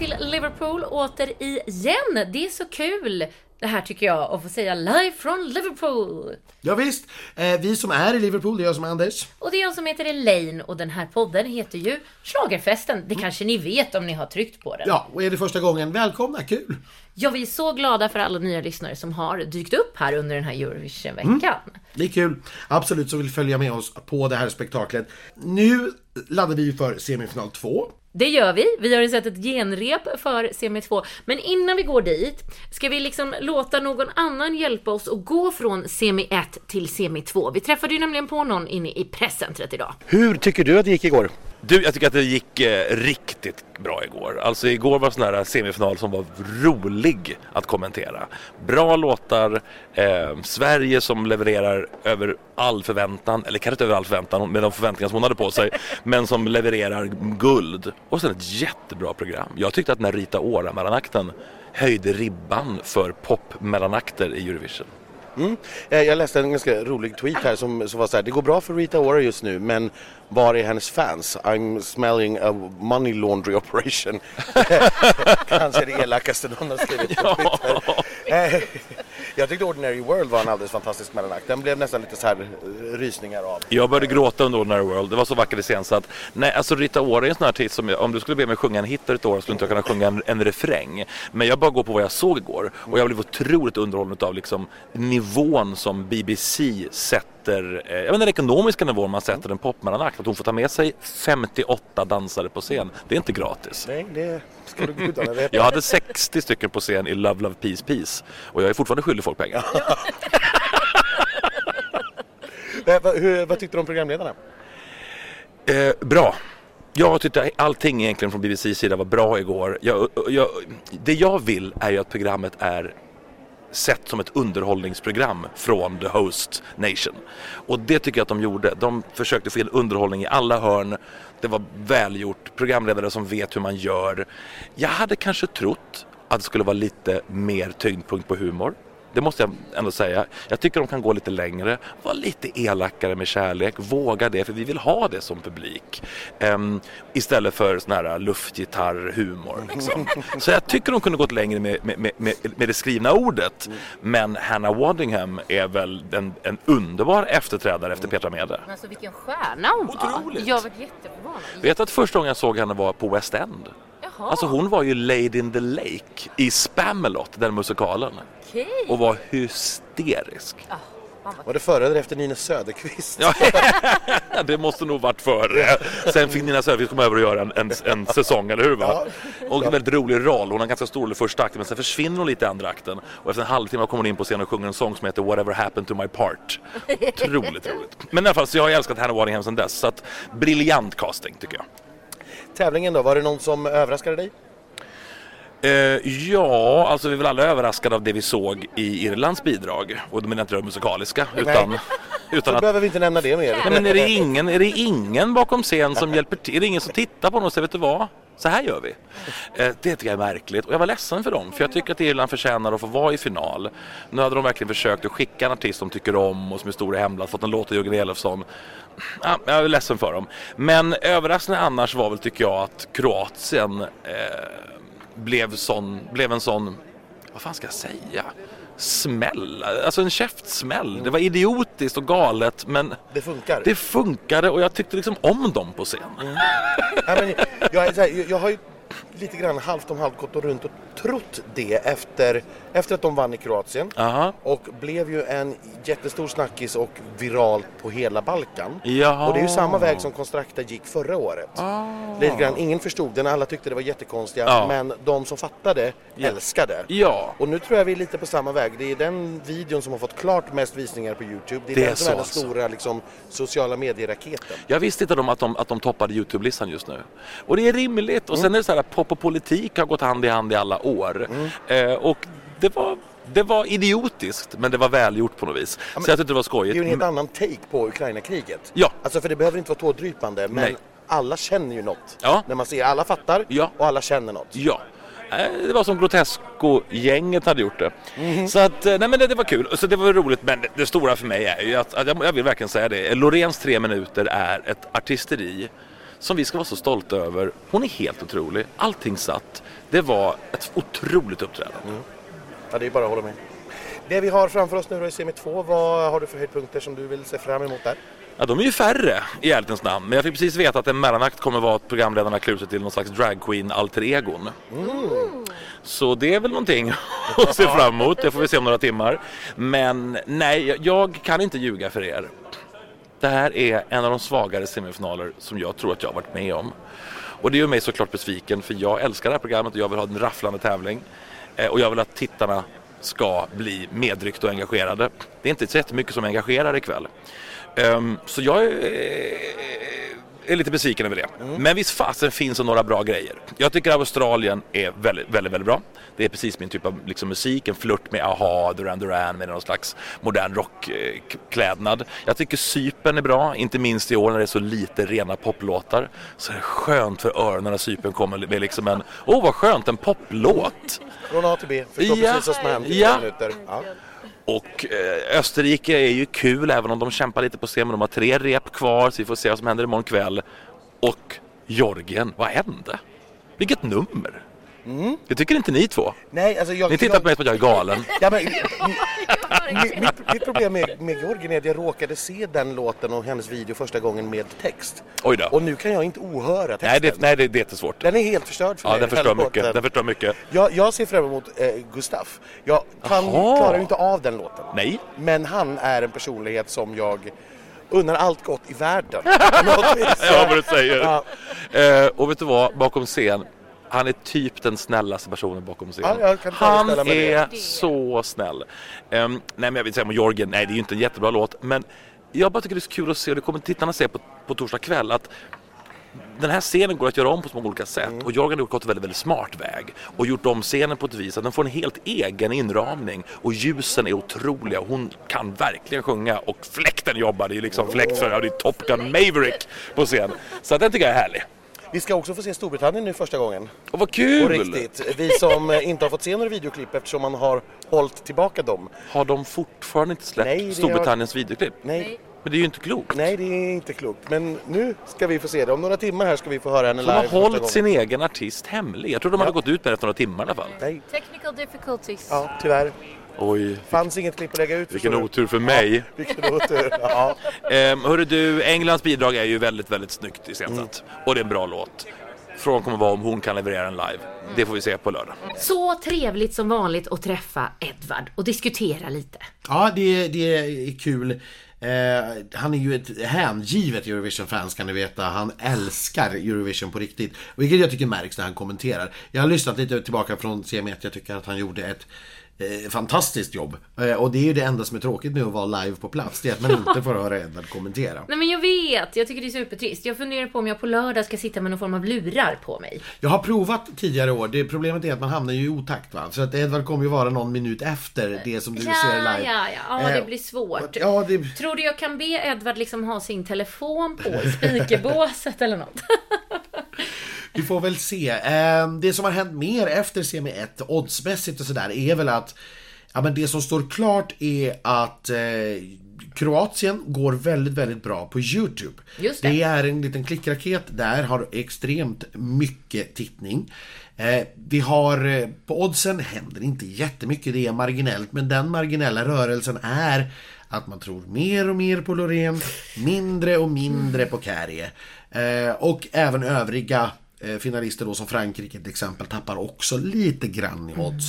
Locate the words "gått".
151.18-151.32, 240.16-240.36, 269.86-270.00, 418.66-418.84, 449.52-449.68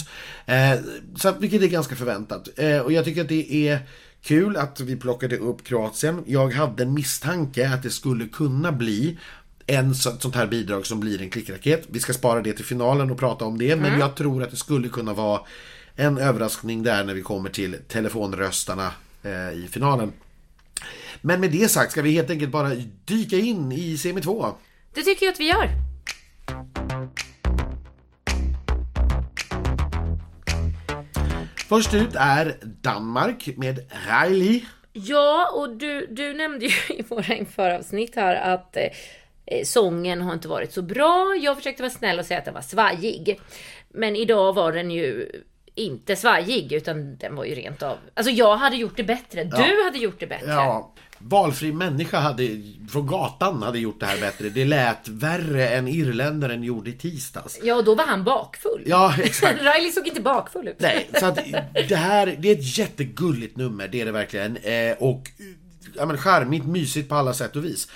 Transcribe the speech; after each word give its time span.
Eh, 0.45 0.79
så 1.15 1.29
att, 1.29 1.39
vilket 1.41 1.61
är 1.61 1.67
ganska 1.67 1.95
förväntat. 1.95 2.49
Eh, 2.59 2.77
och 2.79 2.91
jag 2.91 3.05
tycker 3.05 3.21
att 3.21 3.29
det 3.29 3.53
är 3.69 3.79
kul 4.21 4.57
att 4.57 4.79
vi 4.79 4.95
plockade 4.95 5.37
upp 5.37 5.63
Kroatien. 5.63 6.23
Jag 6.27 6.53
hade 6.53 6.83
en 6.83 6.93
misstanke 6.93 7.69
att 7.69 7.83
det 7.83 7.89
skulle 7.89 8.27
kunna 8.27 8.71
bli 8.71 9.17
en 9.67 9.95
så- 9.95 10.17
sånt 10.19 10.35
här 10.35 10.47
bidrag 10.47 10.85
som 10.85 10.99
blir 10.99 11.21
en 11.21 11.29
klickraket. 11.29 11.83
Vi 11.89 11.99
ska 11.99 12.13
spara 12.13 12.41
det 12.41 12.53
till 12.53 12.65
finalen 12.65 13.11
och 13.11 13.17
prata 13.19 13.45
om 13.45 13.57
det. 13.57 13.75
Men 13.75 13.99
jag 13.99 14.15
tror 14.15 14.43
att 14.43 14.51
det 14.51 14.57
skulle 14.57 14.89
kunna 14.89 15.13
vara 15.13 15.41
en 15.95 16.17
överraskning 16.17 16.83
där 16.83 17.03
när 17.03 17.13
vi 17.13 17.21
kommer 17.21 17.49
till 17.49 17.75
telefonröstarna 17.87 18.91
eh, 19.23 19.31
i 19.63 19.67
finalen. 19.71 20.11
Men 21.21 21.41
med 21.41 21.51
det 21.51 21.67
sagt 21.71 21.91
ska 21.91 22.01
vi 22.01 22.11
helt 22.11 22.29
enkelt 22.29 22.51
bara 22.51 22.71
dyka 23.05 23.37
in 23.37 23.71
i 23.71 23.97
semi 23.97 24.21
2. 24.21 24.55
Det 24.93 25.01
tycker 25.01 25.25
jag 25.25 25.33
att 25.33 25.39
vi 25.39 25.47
gör. 25.49 25.69
Först 31.71 31.93
ut 31.93 32.15
är 32.15 32.55
Danmark 32.61 33.49
med 33.57 33.79
Riley. 34.07 34.61
Ja, 34.93 35.51
och 35.55 35.69
du, 35.77 36.07
du 36.09 36.33
nämnde 36.33 36.65
ju 36.65 36.71
i 36.95 37.01
våra 37.01 37.35
införavsnitt 37.35 38.15
här 38.15 38.35
att 38.35 38.77
eh, 38.77 38.83
eh, 39.45 39.63
sången 39.63 40.21
har 40.21 40.33
inte 40.33 40.47
varit 40.47 40.73
så 40.73 40.81
bra. 40.81 41.35
Jag 41.41 41.57
försökte 41.57 41.83
vara 41.83 41.89
snäll 41.89 42.19
och 42.19 42.25
säga 42.25 42.39
att 42.39 42.45
den 42.45 42.53
var 42.53 42.61
svajig. 42.61 43.39
Men 43.89 44.15
idag 44.15 44.53
var 44.53 44.71
den 44.71 44.91
ju 44.91 45.31
inte 45.75 46.15
svajig 46.15 46.73
utan 46.73 47.17
den 47.17 47.35
var 47.35 47.45
ju 47.45 47.55
rent 47.55 47.83
av... 47.83 47.97
Alltså 48.13 48.31
jag 48.31 48.57
hade 48.57 48.75
gjort 48.75 48.97
det 48.97 49.03
bättre. 49.03 49.43
Du 49.43 49.83
hade 49.83 49.97
gjort 49.97 50.19
det 50.19 50.27
bättre. 50.27 50.51
Ja, 50.51 50.93
valfri 51.23 51.71
människa 51.71 52.19
hade, 52.19 52.61
från 52.89 53.07
gatan 53.07 53.63
hade 53.63 53.79
gjort 53.79 53.99
det 53.99 54.05
här 54.05 54.19
bättre. 54.19 54.49
Det 54.49 54.65
lät 54.65 55.07
värre 55.07 55.69
än 55.69 55.87
irländaren 55.87 56.63
gjorde 56.63 56.89
i 56.89 56.93
tisdags. 56.93 57.59
Ja, 57.63 57.81
då 57.81 57.95
var 57.95 58.05
han 58.05 58.23
bakfull. 58.23 58.83
Ja, 58.85 59.15
exakt. 59.23 59.59
Riley 59.61 59.91
såg 59.91 60.07
inte 60.07 60.21
bakfull 60.21 60.67
ut. 60.67 60.79
Nej, 60.79 61.09
så 61.19 61.25
att 61.25 61.39
det 61.89 61.95
här, 61.95 62.35
det 62.39 62.51
är 62.51 62.55
ett 62.55 62.77
jättegulligt 62.77 63.57
nummer, 63.57 63.87
det 63.87 64.01
är 64.01 64.05
det 64.05 64.11
verkligen. 64.11 64.57
Eh, 64.57 64.93
och 64.99 65.31
ja, 65.95 66.05
men 66.05 66.17
charmigt, 66.17 66.65
mysigt 66.65 67.09
på 67.09 67.15
alla 67.15 67.33
sätt 67.33 67.55
och 67.55 67.65
vis. 67.65 67.87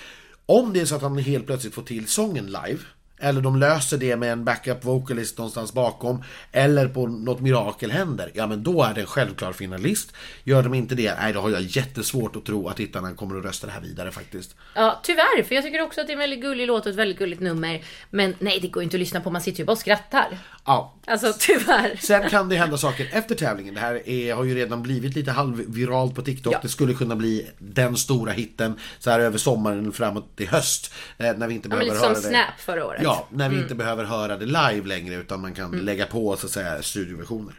Om 0.46 0.72
det 0.72 0.80
är 0.80 0.84
så 0.84 0.94
att 0.94 1.02
han 1.02 1.18
helt 1.18 1.46
plötsligt 1.46 1.74
får 1.74 1.82
till 1.82 2.06
sången 2.06 2.46
live, 2.46 2.78
eller 3.18 3.40
de 3.40 3.56
löser 3.56 3.98
det 3.98 4.16
med 4.16 4.32
en 4.32 4.44
backup 4.44 4.84
vocalist 4.84 5.38
någonstans 5.38 5.72
bakom, 5.72 6.22
eller 6.52 6.88
på 6.88 7.06
något 7.06 7.40
mirakel 7.40 7.90
händer, 7.90 8.30
ja 8.34 8.46
men 8.46 8.62
då 8.62 8.82
är 8.82 8.94
det 8.94 9.00
en 9.00 9.06
självklar 9.06 9.52
finalist. 9.52 10.12
Gör 10.44 10.62
de 10.62 10.74
inte 10.74 10.94
det, 10.94 11.14
nej 11.20 11.32
då 11.32 11.40
har 11.40 11.50
jag 11.50 11.62
jättesvårt 11.62 12.36
att 12.36 12.44
tro 12.44 12.68
att 12.68 12.76
tittarna 12.76 13.14
kommer 13.14 13.38
att 13.38 13.44
rösta 13.44 13.66
det 13.66 13.72
här 13.72 13.80
vidare 13.80 14.10
faktiskt. 14.10 14.56
Ja, 14.74 15.00
tyvärr. 15.02 15.42
För 15.42 15.54
jag 15.54 15.64
tycker 15.64 15.82
också 15.82 16.00
att 16.00 16.06
det 16.06 16.10
är 16.10 16.14
en 16.14 16.18
väldigt 16.18 16.40
gullig 16.40 16.66
låt 16.66 16.86
och 16.86 16.90
ett 16.90 16.96
väldigt 16.96 17.18
gulligt 17.18 17.40
nummer. 17.42 17.82
Men 18.10 18.34
nej, 18.38 18.58
det 18.60 18.68
går 18.68 18.82
inte 18.82 18.96
att 18.96 19.00
lyssna 19.00 19.20
på. 19.20 19.30
Man 19.30 19.42
sitter 19.42 19.58
ju 19.58 19.64
bara 19.64 19.72
och 19.72 19.78
skrattar. 19.78 20.38
Ja, 20.64 20.92
Alltså 21.08 21.32
tyvärr. 21.38 21.96
Sen 22.00 22.28
kan 22.28 22.48
det 22.48 22.56
hända 22.56 22.78
saker 22.78 23.08
efter 23.12 23.34
tävlingen. 23.34 23.74
Det 23.74 23.80
här 23.80 24.08
är, 24.08 24.34
har 24.34 24.44
ju 24.44 24.54
redan 24.54 24.82
blivit 24.82 25.14
lite 25.14 25.30
halvviralt 25.30 26.14
på 26.14 26.22
TikTok. 26.22 26.54
Ja. 26.54 26.58
Det 26.62 26.68
skulle 26.68 26.94
kunna 26.94 27.16
bli 27.16 27.46
den 27.58 27.96
stora 27.96 28.32
hitten 28.32 28.78
så 28.98 29.10
här 29.10 29.20
över 29.20 29.38
sommaren 29.38 29.92
framåt 29.92 30.36
till 30.36 30.48
höst. 30.48 30.94
Eh, 31.18 31.36
när 31.36 31.48
vi 31.48 31.54
inte 31.54 31.68
Ja, 31.68 31.70
behöver 31.70 31.84
lite 31.94 32.06
höra 32.06 32.14
som 32.14 32.22
det. 32.22 32.28
Snap 32.28 32.60
förra 32.60 32.86
året. 32.86 33.02
Ja, 33.06 33.26
när 33.30 33.48
vi 33.48 33.54
Mm. 33.54 33.64
inte 33.64 33.74
behöver 33.74 34.04
höra 34.04 34.36
det 34.36 34.46
live 34.46 34.82
längre 34.88 35.14
utan 35.14 35.40
man 35.40 35.54
kan 35.54 35.70
lägga 35.70 36.06
på 36.06 36.36
så 36.36 36.46
att 36.46 36.52
säga 36.52 36.82
studioversioner. 36.82 37.54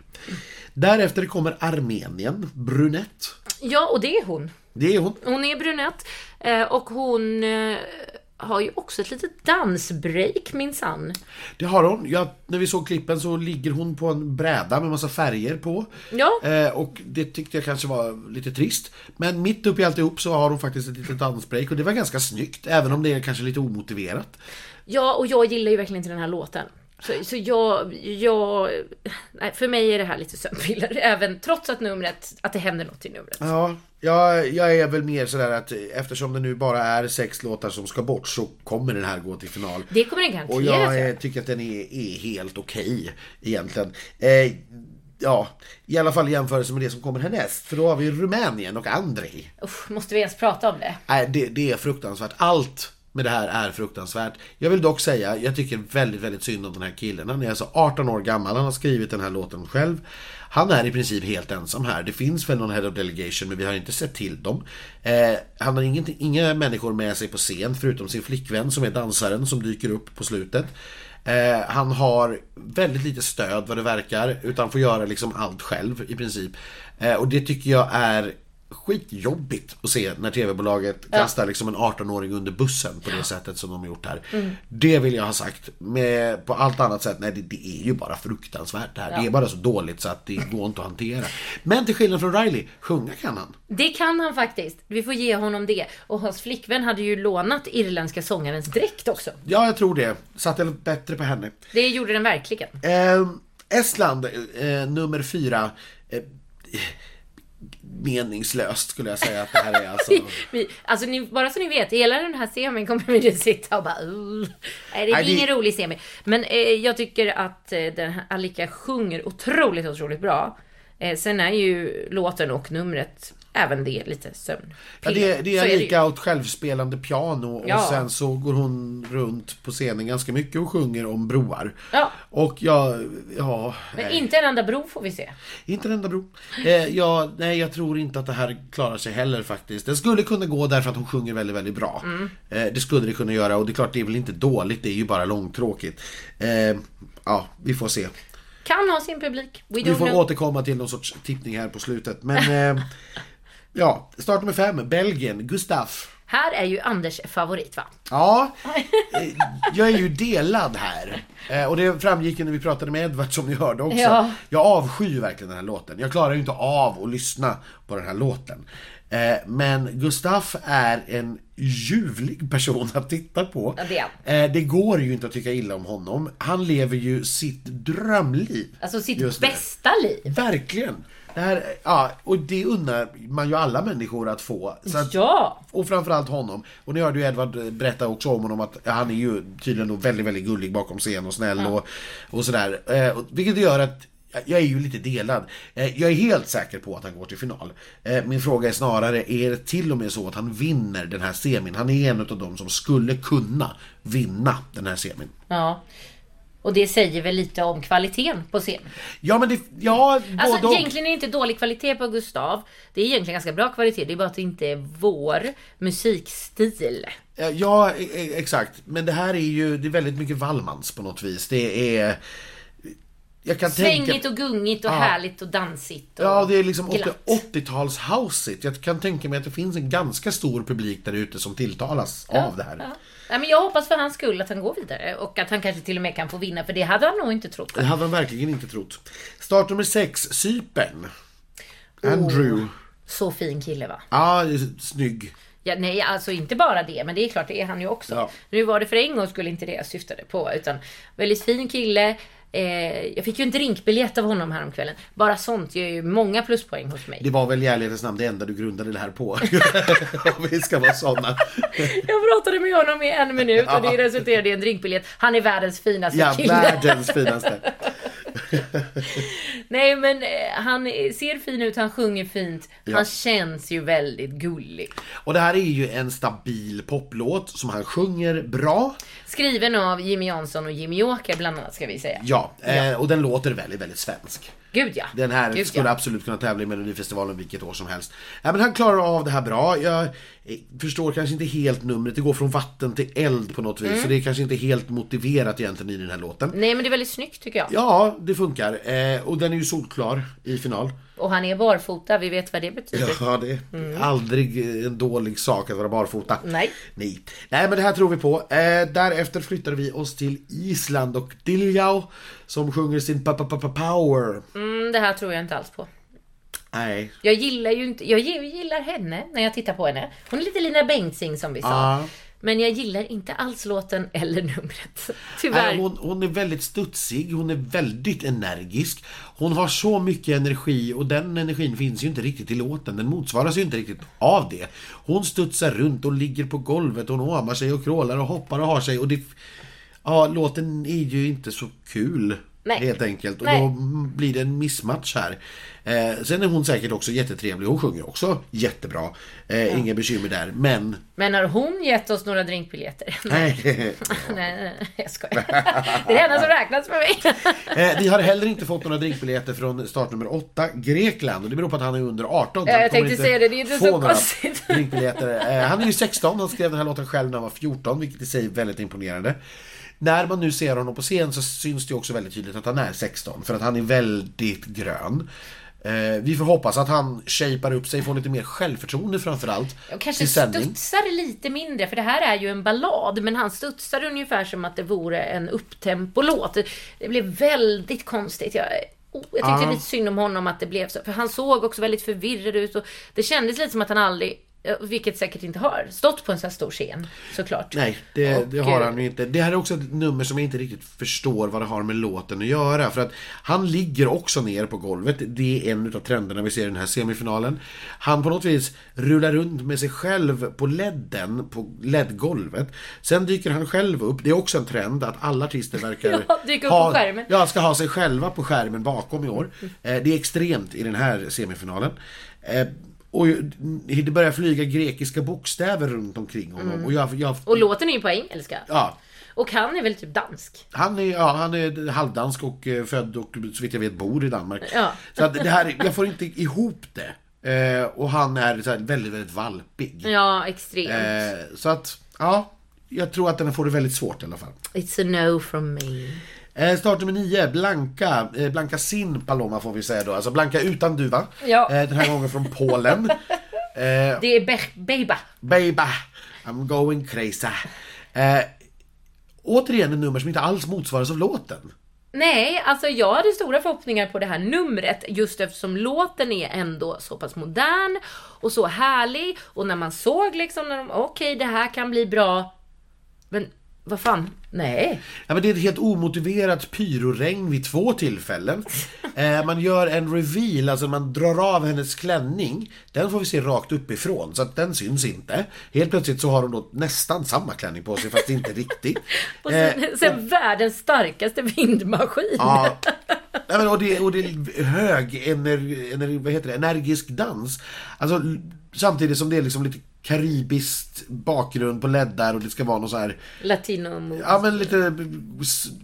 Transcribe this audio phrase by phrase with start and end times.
[0.73, 3.35] Därefter kommer Armenien, brunett.
[3.61, 4.49] Ja, och det är hon.
[4.73, 5.13] Det är hon.
[5.23, 6.07] Hon är brunett.
[6.39, 7.77] eh, Och hon eh,
[8.39, 11.13] har ju också ett litet dansbreak minsann.
[11.57, 12.05] Det har hon.
[12.09, 15.85] Ja, när vi såg klippen så ligger hon på en bräda med massa färger på.
[16.11, 16.31] Ja.
[16.43, 18.91] Eh, och det tyckte jag kanske var lite trist.
[19.17, 21.91] Men mitt uppe i alltihop så har hon faktiskt ett litet dansbreak och det var
[21.93, 22.67] ganska snyggt.
[22.67, 24.37] Även om det är kanske lite omotiverat.
[24.87, 26.65] Ja, och jag gillar ju verkligen inte den här låten.
[26.99, 28.69] Så, så jag, jag...
[29.31, 30.97] Nej, för mig är det här lite sömnpiller.
[31.01, 33.37] Även trots att numret, att det händer något i numret.
[33.39, 37.69] Ja, jag, jag är väl mer sådär att eftersom det nu bara är sex låtar
[37.69, 39.83] som ska bort så kommer den här gå till final.
[39.89, 41.09] Det kommer den Och garanterat jag göra.
[41.09, 43.93] eh, tycker att den är, är helt okej egentligen.
[44.19, 44.51] Eh,
[45.19, 45.47] ja,
[45.85, 47.65] i alla fall i jämförelse med det som kommer härnäst.
[47.65, 49.51] För då har vi Rumänien och Andrei.
[49.63, 50.95] Usch, måste vi ens prata om det?
[51.07, 52.31] Nej, det, det är fruktansvärt.
[52.37, 54.33] Allt med det här är fruktansvärt.
[54.57, 57.29] Jag vill dock säga, jag tycker väldigt, väldigt synd om den här killen.
[57.29, 60.01] Han är alltså 18 år gammal, han har skrivit den här låten själv.
[60.49, 62.03] Han är i princip helt ensam här.
[62.03, 64.63] Det finns väl någon head of delegation, men vi har inte sett till dem.
[65.03, 65.13] Eh,
[65.59, 69.47] han har ingenting, inga människor med sig på scen, förutom sin flickvän som är dansaren
[69.47, 70.65] som dyker upp på slutet.
[71.23, 76.05] Eh, han har väldigt lite stöd vad det verkar, utan får göra liksom allt själv
[76.07, 76.51] i princip.
[76.97, 78.33] Eh, och det tycker jag är
[78.69, 83.69] skitjobbigt att se när tv-bolaget kastar liksom en 18-åring under bussen på det sättet som
[83.69, 84.21] de har gjort här.
[84.33, 84.51] Mm.
[84.69, 85.69] Det vill jag ha sagt.
[85.77, 89.21] Med, på allt annat sätt, nej det, det är ju bara fruktansvärt det här.
[89.21, 91.25] Det är bara så dåligt så att det går inte att hantera.
[91.63, 93.55] Men till skillnad från Riley, sjunga kan han.
[93.67, 94.77] Det kan han faktiskt.
[94.87, 95.85] Vi får ge honom det.
[96.07, 99.31] Och hans flickvän hade ju lånat irländska sångarens dräkt också.
[99.45, 100.15] Ja, jag tror det.
[100.35, 101.51] Satte bättre på henne.
[101.73, 102.69] Det gjorde den verkligen.
[102.83, 103.27] Eh,
[103.69, 105.71] Estland, eh, nummer fyra.
[106.09, 106.23] Eh,
[108.03, 110.11] meningslöst skulle jag säga att det här är alltså.
[110.51, 113.77] Vi, alltså ni, bara så ni vet, hela den här semin kommer vi att sitta
[113.77, 114.47] och bara uh.
[114.93, 115.97] Nej, det är Nej, det- ingen rolig semi.
[116.23, 120.57] Men eh, jag tycker att eh, den här Alika sjunger otroligt, otroligt bra.
[120.99, 124.73] Eh, sen är ju låten och numret även det lite sömn.
[125.01, 125.77] Ja, det, det är ju.
[125.77, 127.87] lika åt självspelande piano och Ja.
[127.89, 131.73] sen så går hon runt på scenen ganska mycket och sjunger om broar.
[131.93, 132.11] Ja.
[132.29, 133.73] Och jag, ja...
[133.95, 134.17] Men nej.
[134.17, 135.29] inte en enda bro får vi se.
[135.65, 136.29] Inte en enda bro.
[136.65, 139.85] Eh, ja, nej, jag tror inte att det här klarar sig heller faktiskt.
[139.85, 142.01] Den skulle kunna gå därför att hon sjunger väldigt, väldigt bra.
[142.05, 142.29] Mm.
[142.49, 144.83] Eh, det skulle det kunna göra och det är klart det är väl inte dåligt,
[144.83, 146.01] det är ju bara långtråkigt.
[146.39, 146.77] Eh,
[147.23, 148.07] ja, vi får se.
[148.63, 149.63] Kan ha sin publik.
[149.67, 150.17] We Vi får know.
[150.17, 152.23] återkomma till någon sorts tippning här på slutet.
[152.23, 152.37] Men
[152.77, 152.83] eh,
[153.77, 156.13] ja, start nummer fem, Belgien, Gustaf.
[156.25, 157.83] Här är ju Anders favorit va?
[158.09, 158.55] Ja,
[159.13, 159.27] eh,
[159.73, 161.23] jag är ju delad här.
[161.49, 163.97] Eh, Och det framgick ju när vi pratade med Edvard som ni hörde också.
[163.97, 164.31] Ja.
[164.49, 165.99] Jag avskyr verkligen den här låten.
[165.99, 167.57] Jag klarar ju inte av att lyssna
[167.87, 168.65] på den här låten.
[169.09, 173.73] Eh, Men Gustaf är en ljuvlig person att titta på.
[173.77, 173.83] Ja,
[174.25, 176.29] det Det går ju inte att tycka illa om honom.
[176.37, 178.67] Han lever ju sitt drömliv.
[178.81, 180.33] Alltså sitt bästa liv.
[180.35, 180.95] Verkligen.
[181.37, 184.69] Det här, ja, och det unnar man ju alla människor att få.
[184.69, 185.61] Att, Ja!
[185.71, 186.63] och framförallt honom.
[186.85, 189.95] Och ni hörde ju Edvard berätta också om honom att han är ju tydligen då
[189.95, 191.87] väldigt, väldigt gullig bakom scen och snäll och,
[192.29, 192.79] och sådär.
[192.91, 194.01] Eh, vilket gör att
[194.45, 195.43] jag är ju lite delad.
[195.75, 197.73] Eh, Jag är helt säker på att han går till final.
[198.03, 201.21] Eh, Min fråga är snarare, är det till och med så att han vinner den
[201.21, 201.75] här semin?
[201.75, 205.29] Han är en av dem som skulle kunna vinna den här semin.
[205.47, 205.81] Ja.
[206.67, 208.89] Och det säger väl lite om kvaliteten på scenen.
[209.21, 210.73] Ja men det, ja, Alltså både och.
[210.73, 212.61] egentligen är det inte dålig kvalitet på Gustav.
[212.93, 214.05] Det är egentligen ganska bra kvalitet.
[214.05, 215.41] Det är bara att det inte är vår
[215.77, 217.05] musikstil.
[217.53, 218.71] Ja, e- e- exakt.
[218.85, 221.47] Men det här är ju, det är väldigt mycket Wallmans på något vis.
[221.47, 222.17] Det är...
[223.47, 224.05] jag kan tänka...
[224.05, 224.95] Svängigt och gungigt och Ja.
[224.95, 226.19] härligt och dansigt.
[226.19, 227.17] Och Ja, det är liksom glatt.
[227.53, 228.63] 80-tals houseigt.
[228.63, 232.29] Jag kan tänka mig att det finns en ganska stor publik där ute som tilltalas
[232.29, 232.77] av det här.
[232.79, 232.95] Ja.
[233.29, 235.81] Nej, men jag hoppas för hans skull att han går vidare och att han kanske
[235.81, 237.73] till och med kan få vinna, för det hade han nog inte trott.
[237.75, 239.09] Det hade han verkligen inte trott.
[239.39, 241.07] Start nummer 6, Cypern.
[242.03, 242.67] Andrew.
[243.05, 244.01] Så fin kille va?
[244.09, 244.43] Ja,
[244.79, 245.33] snygg.
[245.63, 248.15] Ja, nej, alltså inte bara det, men det är klart, det är han ju också.
[248.15, 248.29] Ja.
[248.49, 250.77] Nu var det för en gång skulle inte det jag syftade på, utan
[251.15, 252.17] väldigt fin kille.
[252.57, 254.95] Eh, jag fick ju en drinkbiljett av honom häromkvällen.
[255.13, 257.19] Bara sånt ger ju många pluspoäng hos mig.
[257.23, 259.31] Det var väl i ärlighetens namn det enda du grundade det här på.
[260.37, 261.35] Om vi ska vara sådana.
[262.07, 265.05] Jag pratade med honom i en minut och det resulterade i en drinkbiljett.
[265.17, 266.53] Han är världens finaste Ja, kille.
[266.53, 267.53] världens finaste.
[269.67, 272.69] Nej men eh, han ser fin ut, han sjunger fint.
[272.83, 272.95] Ja.
[272.95, 274.91] Han känns ju väldigt gullig.
[275.13, 278.95] Och det här är ju en stabil poplåt som han sjunger bra.
[279.25, 282.19] Skriven av Jimmy Jansson och Jimmy Åker bland annat ska vi säga.
[282.23, 284.51] Ja, Eh, och den låter väldigt, väldigt svensk.
[284.71, 285.05] Gud ja.
[285.13, 285.91] Den här Gud, skulle ja.
[285.91, 288.13] absolut kunna tävla i Melodifestivalen vilket år som helst.
[288.41, 289.77] Ja, men han klarar av det här bra.
[289.77, 290.07] Jag
[290.81, 292.15] förstår kanske inte helt numret.
[292.15, 293.89] Det går från vatten till eld på något vis.
[293.89, 294.01] Mm.
[294.01, 296.51] Så det är kanske inte helt motiverat egentligen i den här låten.
[296.55, 297.67] Nej men det är väldigt snyggt tycker jag.
[297.71, 298.79] Ja, det funkar.
[298.91, 300.91] Eh, och den är ju solklar i final.
[301.17, 303.09] Och han är barfota, vi vet vad det betyder.
[303.19, 306.37] Ja, det är aldrig en dålig sak att vara barfota.
[306.43, 306.71] Nej.
[306.95, 307.19] Nej.
[307.49, 308.39] Nej, men det här tror vi på.
[308.39, 312.03] Eh, därefter flyttar vi oss till Island och Diljau
[312.47, 314.41] som sjunger sin pa pa pa power.
[314.55, 315.87] Mm, det här tror jag inte alls på.
[316.77, 317.11] Nej.
[317.21, 320.11] Jag gillar ju inte, jag gillar henne när jag tittar på henne.
[320.29, 321.69] Hon är lite Lina Bengtzing som vi sa.
[321.69, 322.03] Ja.
[322.39, 325.09] Men jag gillar inte alls låten eller numret.
[325.41, 325.63] Tyvärr.
[325.63, 329.05] Nej, hon, hon är väldigt studsig, hon är väldigt energisk.
[329.35, 332.97] Hon har så mycket energi och den energin finns ju inte riktigt i låten.
[332.97, 334.67] Den motsvaras ju inte riktigt av det.
[334.91, 338.67] Hon studsar runt och ligger på golvet, hon åmar sig och krålar och hoppar och
[338.67, 339.21] har sig och det...
[340.03, 342.35] Ja, låten är ju inte så kul.
[342.67, 342.85] Nej.
[342.85, 343.39] Helt enkelt.
[343.39, 343.61] Och Nej.
[343.61, 343.67] då
[344.15, 345.37] blir det en missmatch här.
[345.83, 347.67] Eh, sen är hon säkert också jättetrevlig.
[347.67, 349.09] Hon sjunger också jättebra.
[349.47, 350.51] Eh, Inga bekymmer där.
[350.55, 350.95] Men...
[351.15, 353.19] Men har hon gett oss några drinkbiljetter?
[353.25, 353.61] Nej.
[353.65, 353.95] nej,
[354.35, 355.45] nej, jag skojar.
[356.07, 357.35] Det är det enda som räknas för mig.
[357.77, 361.43] Eh, vi har heller inte fått några drinkbiljetter från startnummer 8, Grekland.
[361.43, 362.63] Och det beror på att han är under 18.
[362.63, 364.67] så Ja, han jag tänkte säga det, det är inte så konstigt.
[364.67, 365.57] Drinkbiljetter.
[365.59, 367.99] Eh, han är ju 16, han skrev den här låten själv när han var 14,
[367.99, 369.35] vilket i sig är väldigt imponerande.
[369.99, 372.77] När man nu ser honom på scen så syns det också väldigt tydligt att han
[372.77, 375.29] är 16, för att han är väldigt grön.
[375.81, 379.75] Eh, vi får hoppas att han shapar upp sig, får lite mer självförtroende framförallt.
[379.93, 380.23] Och kanske
[380.63, 384.65] studsar lite mindre, för det här är ju en ballad, men han studsar ungefär som
[384.65, 386.53] att det vore en upptempo-låt.
[386.53, 386.65] Det-
[386.99, 388.55] Det blev väldigt konstigt.
[388.55, 388.65] Jag,
[389.11, 389.71] oh, jag tyckte Ja.
[389.71, 392.75] lite synd om honom att det blev så, för han såg också väldigt förvirrad ut
[392.75, 392.83] och
[393.13, 394.39] det kändes lite som att han aldrig,
[394.81, 397.75] vilket säkert inte har, stått på en så här stor scen, såklart.
[397.75, 399.25] Nej, det, Och, det har eh, han ju inte.
[399.25, 401.95] Det här är också ett nummer som jag inte riktigt förstår vad det har med
[401.95, 402.89] låten att göra.
[402.91, 403.11] För att
[403.43, 405.15] han ligger också ner på golvet.
[405.19, 407.59] Det är en av trenderna vi ser i den här semifinalen.
[407.99, 412.67] Han på något vis rullar runt med sig själv på ledden, på ledgolvet.
[413.01, 414.23] Sen dyker han själv upp.
[414.23, 417.25] Det är också en trend att alla artister verkar Ja, dyka upp ha, på skärmen.
[417.29, 419.49] Ja, ska ha sig själva på skärmen bakom i år.
[419.61, 421.91] Eh, det är extremt i den här semifinalen.
[423.11, 423.27] Och
[423.87, 426.85] det börjar flyga grekiska bokstäver runt omkring honom.
[426.85, 428.59] Och jag, jag, Och låten är ju på engelska.
[428.67, 428.97] Ja,
[429.33, 430.65] Och han är väl typ dansk.
[430.71, 434.25] han är, ja, han är halvdansk och eh, född och så vitt jag vet bor
[434.25, 434.61] i Danmark.
[434.73, 434.91] Ja.
[435.13, 437.15] Så att det här, jag får inte ihop det.
[437.51, 440.01] Eh, och han är så väldigt, väldigt valpig.
[440.05, 440.89] Ja, extremt.
[440.89, 442.51] Eh, så att, ja.
[442.89, 444.51] Jag tror att den får det väldigt svårt i alla fall.
[444.73, 446.09] It's a no from me.
[446.57, 448.27] Eh, start nummer 9, Blanka.
[448.37, 450.13] Eh, Blanka Sin Paloma får vi säga då.
[450.13, 451.27] Alltså Blanka utan duva.
[451.45, 451.71] Ja.
[451.71, 453.09] Eh, den här gången från Polen.
[453.75, 455.17] Eh, Det är Be- Beba.
[455.39, 455.83] Baby,
[456.45, 457.47] I'm going crazy.
[458.13, 458.39] Eh,
[459.43, 461.71] återigen ett nummer som inte alls motsvaras av låten.
[462.11, 466.97] Nej, alltså jag hade stora förhoppningar på det här numret just eftersom låten är ändå
[466.99, 467.99] så pass modern
[468.41, 472.05] och så härlig och när man såg liksom när de, okej det här kan bli
[472.05, 472.55] bra.
[473.29, 473.47] Men
[473.87, 475.01] vad fan, nej.
[475.27, 478.65] Ja, men det är ett helt omotiverat pyroregn vid två tillfällen.
[479.15, 482.71] Eh, man gör en reveal, alltså man drar av hennes klänning.
[482.91, 485.45] Den får vi se rakt uppifrån, så att den syns inte.
[485.73, 488.97] Helt plötsligt så har hon då nästan samma klänning på sig, fast inte riktigt.
[489.43, 492.35] Och sen, Eh, sen världens starkaste vindmaskin.
[492.37, 492.77] Ja.
[493.49, 497.59] Nej, men, och, det, och det är hög ener, ener, vad heter det, energisk dans.
[497.97, 498.21] Alltså,
[498.73, 502.89] samtidigt som det är liksom lite karibiskt bakgrund på leddar och det ska vara någon
[502.89, 504.95] så här Latino Ja men lite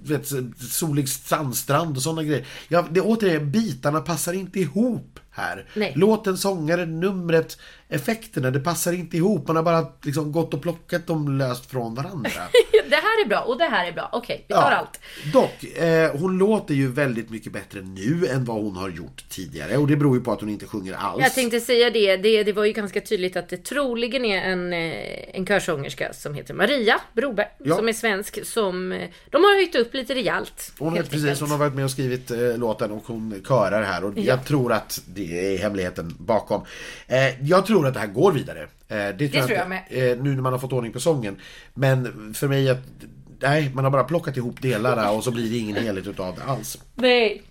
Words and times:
vet, 0.03 0.31
solig 0.71 1.09
sandstrand 1.09 1.97
och 1.97 2.03
sådana 2.03 2.23
grejer. 2.23 2.45
Ja, 2.67 2.85
det, 2.91 3.01
återigen, 3.01 3.51
bitarna 3.51 4.01
passar 4.01 4.33
inte 4.33 4.59
ihop 4.59 5.19
här. 5.31 5.69
Nej. 5.73 5.93
Låten, 5.95 6.37
sångaren, 6.37 6.99
numret, 6.99 7.57
effekterna, 7.89 8.51
det 8.51 8.59
passar 8.59 8.93
inte 8.93 9.17
ihop. 9.17 9.47
Man 9.47 9.55
har 9.55 9.63
bara 9.63 9.85
liksom 10.03 10.31
gått 10.31 10.53
och 10.53 10.61
plockat 10.61 11.07
dem 11.07 11.37
löst 11.37 11.65
från 11.65 11.95
varandra. 11.95 12.31
det 12.89 12.95
här 12.95 13.25
är 13.25 13.27
bra 13.27 13.39
och 13.39 13.57
det 13.57 13.65
här 13.65 13.87
är 13.87 13.91
bra. 13.91 14.09
Okej, 14.11 14.45
vi 14.47 14.53
tar 14.53 14.71
allt. 14.71 14.99
Dock, 15.33 15.63
eh, 15.63 16.11
hon 16.15 16.37
låter 16.37 16.73
ju 16.73 16.87
väldigt 16.91 17.29
mycket 17.29 17.53
bättre 17.53 17.81
nu 17.81 18.27
än 18.27 18.45
vad 18.45 18.57
hon 18.63 18.75
har 18.75 18.89
gjort 18.89 19.23
tidigare. 19.29 19.77
Och 19.77 19.87
det 19.87 19.95
beror 19.95 20.17
ju 20.17 20.23
på 20.23 20.31
att 20.31 20.39
hon 20.39 20.49
inte 20.49 20.65
sjunger 20.65 20.93
alls. 20.93 21.23
Jag 21.23 21.33
tänkte 21.33 21.59
säga 21.59 21.89
det. 21.89 22.17
det. 22.17 22.43
Det 22.43 22.53
var 22.53 22.65
ju 22.65 22.71
ganska 22.73 23.01
tydligt 23.01 23.35
att 23.35 23.49
det 23.49 23.57
troligen 23.57 24.25
är 24.25 24.41
en, 24.51 24.73
eh, 24.73 25.35
en 25.37 25.45
körsångerska 25.45 26.13
som 26.13 26.33
heter 26.33 26.53
Maria 26.53 27.01
Broberg. 27.13 27.47
Ja. 27.63 27.75
Som 27.75 27.89
är 27.89 27.93
svensk. 27.93 28.45
Som 28.45 28.91
eh, 28.91 29.09
de 29.29 29.43
har 29.43 29.55
höjt 29.55 29.75
upp 29.75 29.93
lite 29.93 30.15
rejält. 30.15 30.73
Hon, 30.79 30.93
helt 30.95 31.09
precis, 31.11 31.39
hon 31.39 31.51
har 31.51 31.57
varit 31.57 31.73
med 31.73 31.85
och 31.85 31.91
skrivit 31.91 32.31
eh, 32.31 32.57
låten 32.57 32.91
och 32.91 33.03
hon 33.05 33.43
körar 33.47 33.83
här 33.83 34.03
och 34.03 34.13
Ja. 34.15 34.21
jag 34.23 34.45
tror 34.45 34.73
att 34.73 35.01
det 35.05 35.53
är 35.53 35.57
hemligheten 35.57 36.15
bakom. 36.19 36.61
Eh, 37.07 37.43
jag 37.49 37.65
tror 37.65 37.87
att 37.87 37.93
det 37.93 37.99
här 37.99 38.07
går 38.07 38.31
vidare. 38.31 38.67
Eh, 38.93 39.15
det 39.17 39.29
tror, 39.29 39.41
tror 39.41 39.57
jag 39.57 39.69
med. 39.69 39.83
Eh, 39.89 40.17
nu 40.23 40.35
när 40.35 40.41
man 40.41 40.53
har 40.53 40.59
fått 40.59 40.73
ordning 40.73 40.93
på 40.93 40.99
sången. 40.99 41.37
Men 41.73 42.33
för 42.33 42.47
mig 42.47 42.69
att 42.69 42.81
Nej, 43.41 43.71
man 43.73 43.83
har 43.83 43.91
bara 43.91 44.03
plockat 44.03 44.37
ihop 44.37 44.61
delarna 44.61 45.11
och 45.11 45.23
så 45.23 45.31
blir 45.31 45.49
det 45.49 45.57
ingen 45.57 45.75
helhet 45.75 46.07
utav 46.07 46.35
det 46.35 46.43
alls. 46.43 46.77
Nej. 46.95 47.43